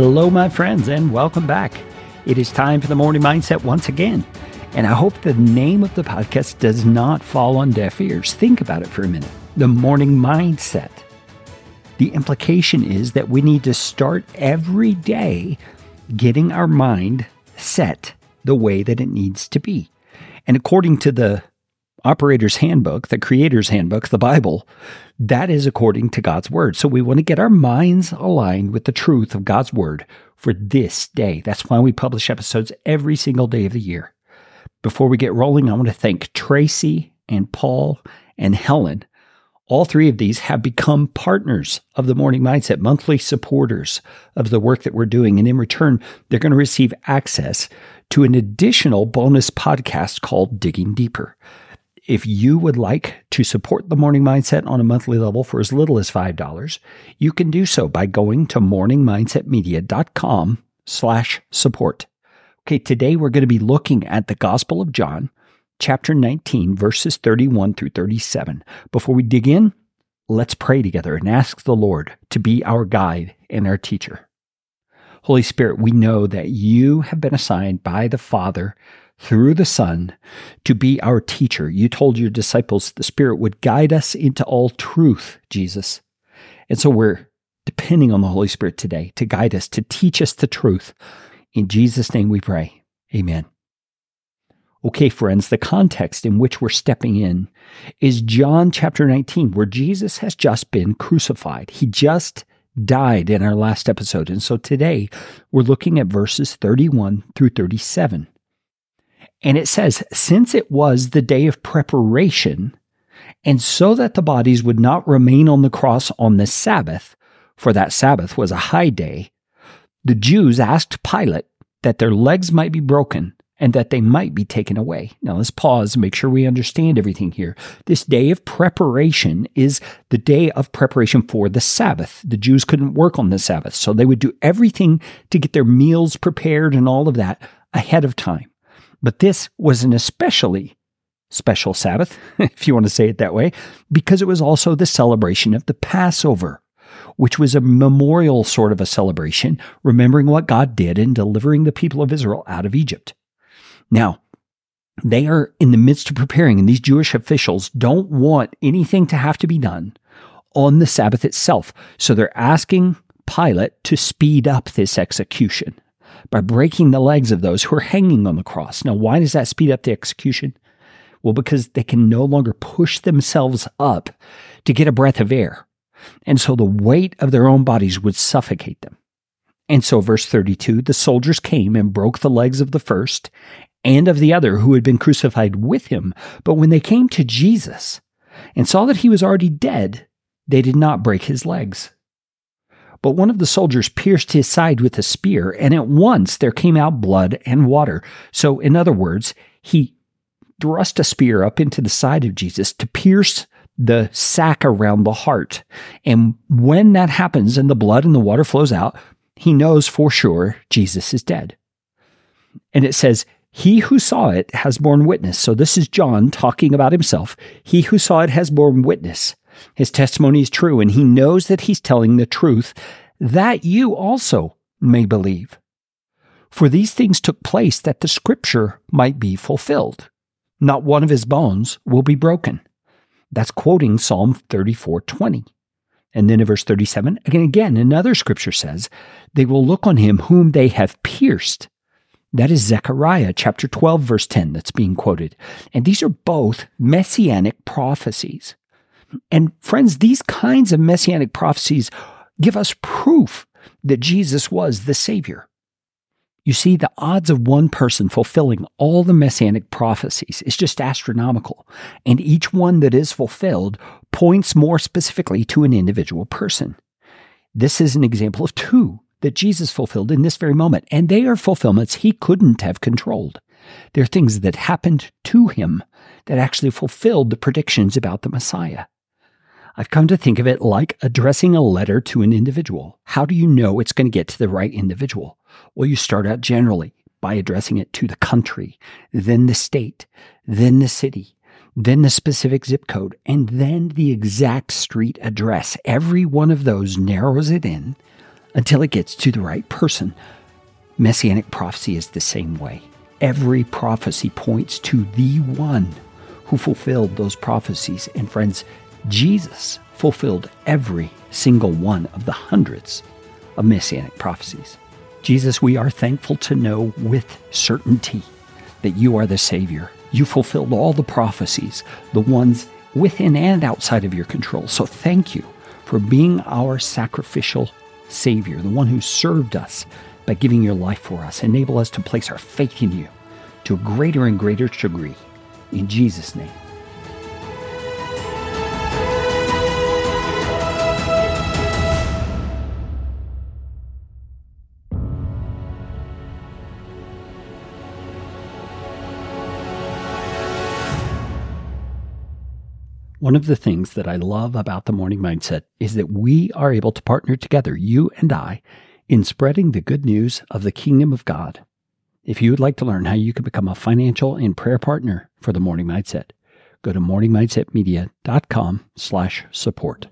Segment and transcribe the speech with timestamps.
[0.00, 1.72] Hello, my friends, and welcome back.
[2.24, 4.24] It is time for the morning mindset once again.
[4.74, 8.32] And I hope the name of the podcast does not fall on deaf ears.
[8.32, 9.28] Think about it for a minute.
[9.56, 10.92] The morning mindset.
[11.96, 15.58] The implication is that we need to start every day
[16.16, 17.26] getting our mind
[17.56, 19.90] set the way that it needs to be.
[20.46, 21.42] And according to the
[22.04, 24.64] operator's handbook, the creator's handbook, the Bible,
[25.18, 26.76] that is according to God's word.
[26.76, 30.06] So we want to get our minds aligned with the truth of God's word
[30.36, 31.40] for this day.
[31.44, 34.14] That's why we publish episodes every single day of the year.
[34.82, 38.00] Before we get rolling, I want to thank Tracy and Paul
[38.36, 39.04] and Helen.
[39.66, 44.00] All three of these have become partners of the Morning Mindset, monthly supporters
[44.36, 45.38] of the work that we're doing.
[45.38, 47.68] And in return, they're going to receive access
[48.10, 51.36] to an additional bonus podcast called Digging Deeper.
[52.08, 55.74] If you would like to support the Morning Mindset on a monthly level for as
[55.74, 56.78] little as $5,
[57.18, 62.06] you can do so by going to morningmindsetmedia.com slash support.
[62.62, 65.28] Okay, today we're going to be looking at the Gospel of John,
[65.78, 68.64] chapter 19, verses 31 through 37.
[68.90, 69.74] Before we dig in,
[70.30, 74.30] let's pray together and ask the Lord to be our guide and our teacher.
[75.24, 78.74] Holy Spirit, we know that you have been assigned by the Father
[79.18, 80.16] through the Son
[80.64, 81.68] to be our teacher.
[81.68, 86.00] You told your disciples the Spirit would guide us into all truth, Jesus.
[86.68, 87.28] And so we're
[87.66, 90.94] depending on the Holy Spirit today to guide us, to teach us the truth.
[91.52, 92.84] In Jesus' name we pray.
[93.14, 93.44] Amen.
[94.84, 97.48] Okay, friends, the context in which we're stepping in
[98.00, 101.70] is John chapter 19, where Jesus has just been crucified.
[101.70, 102.44] He just
[102.84, 104.30] died in our last episode.
[104.30, 105.08] And so today
[105.50, 108.28] we're looking at verses 31 through 37.
[109.42, 112.76] And it says, since it was the day of preparation,
[113.44, 117.16] and so that the bodies would not remain on the cross on the Sabbath,
[117.56, 119.30] for that Sabbath was a high day,
[120.04, 121.46] the Jews asked Pilate
[121.82, 125.10] that their legs might be broken and that they might be taken away.
[125.20, 127.56] Now let's pause and make sure we understand everything here.
[127.86, 132.22] This day of preparation is the day of preparation for the Sabbath.
[132.24, 135.00] The Jews couldn't work on the Sabbath, so they would do everything
[135.30, 138.50] to get their meals prepared and all of that ahead of time.
[139.02, 140.76] But this was an especially
[141.30, 143.52] special Sabbath, if you want to say it that way,
[143.90, 146.62] because it was also the celebration of the Passover,
[147.16, 151.72] which was a memorial sort of a celebration, remembering what God did in delivering the
[151.72, 153.14] people of Israel out of Egypt.
[153.90, 154.20] Now,
[155.04, 159.16] they are in the midst of preparing, and these Jewish officials don't want anything to
[159.16, 159.96] have to be done
[160.54, 161.72] on the Sabbath itself.
[161.98, 165.78] So they're asking Pilate to speed up this execution
[166.30, 168.84] by breaking the legs of those who are hanging on the cross.
[168.84, 170.56] Now, why does that speed up the execution?
[171.22, 174.10] Well, because they can no longer push themselves up
[174.64, 175.66] to get a breath of air.
[176.26, 178.96] And so the weight of their own bodies would suffocate them.
[179.68, 183.30] And so, verse 32 the soldiers came and broke the legs of the first
[183.84, 186.14] and of the other who had been crucified with him.
[186.44, 188.00] But when they came to Jesus
[188.56, 190.06] and saw that he was already dead,
[190.46, 191.92] they did not break his legs.
[193.02, 196.50] But one of the soldiers pierced his side with a spear, and at once there
[196.50, 198.02] came out blood and water.
[198.32, 199.94] So, in other words, he
[200.60, 205.12] thrust a spear up into the side of Jesus to pierce the sac around the
[205.12, 205.62] heart.
[206.04, 208.96] And when that happens and the blood and the water flows out,
[209.36, 211.56] he knows for sure Jesus is dead.
[212.74, 215.38] And it says, He who saw it has borne witness.
[215.38, 217.36] So this is John talking about himself.
[217.62, 219.36] He who saw it has borne witness.
[219.74, 222.74] His testimony is true, and he knows that he's telling the truth,
[223.20, 225.58] that you also may believe.
[226.50, 230.10] For these things took place that the scripture might be fulfilled.
[230.60, 232.60] Not one of his bones will be broken.
[233.30, 235.44] That's quoting Psalm 34:20.
[236.14, 238.88] And then in verse 37, again, again, another scripture says,
[239.34, 241.68] They will look on him whom they have pierced.
[242.32, 245.36] That is Zechariah chapter 12, verse 10, that's being quoted.
[245.72, 248.54] And these are both messianic prophecies.
[249.30, 251.90] And friends, these kinds of messianic prophecies
[252.40, 253.46] give us proof
[253.82, 255.48] that Jesus was the Savior.
[256.44, 261.68] You see, the odds of one person fulfilling all the messianic prophecies is just astronomical,
[262.06, 263.76] and each one that is fulfilled
[264.12, 266.76] points more specifically to an individual person.
[267.54, 271.24] This is an example of two that Jesus fulfilled in this very moment, and they
[271.26, 273.40] are fulfillments he couldn't have controlled.
[273.92, 275.82] They're things that happened to him
[276.26, 278.86] that actually fulfilled the predictions about the Messiah.
[279.78, 282.98] I've come to think of it like addressing a letter to an individual.
[283.04, 285.38] How do you know it's going to get to the right individual?
[285.76, 288.76] Well, you start out generally by addressing it to the country,
[289.12, 290.06] then the state,
[290.44, 291.36] then the city,
[291.76, 295.76] then the specific zip code, and then the exact street address.
[295.84, 297.94] Every one of those narrows it in
[298.56, 300.12] until it gets to the right person.
[300.98, 302.82] Messianic prophecy is the same way.
[303.20, 305.94] Every prophecy points to the one
[306.46, 308.08] who fulfilled those prophecies.
[308.16, 308.64] And friends,
[309.06, 313.02] Jesus fulfilled every single one of the hundreds
[313.56, 314.78] of messianic prophecies.
[315.22, 318.22] Jesus, we are thankful to know with certainty
[318.82, 319.90] that you are the Savior.
[320.12, 324.68] You fulfilled all the prophecies, the ones within and outside of your control.
[324.68, 325.44] So thank you
[325.84, 327.70] for being our sacrificial
[328.08, 329.84] Savior, the one who served us
[330.26, 331.42] by giving your life for us.
[331.42, 333.08] Enable us to place our faith in you
[333.64, 335.14] to a greater and greater degree.
[335.72, 336.50] In Jesus' name.
[353.20, 356.72] One of the things that I love about the morning mindset is that we are
[356.72, 358.62] able to partner together, you and I,
[359.08, 361.64] in spreading the good news of the kingdom of God.
[362.22, 365.30] If you would like to learn how you can become a financial and prayer partner
[365.40, 366.30] for the morning mindset,
[366.82, 370.06] go to morningmindsetmedia.com slash support.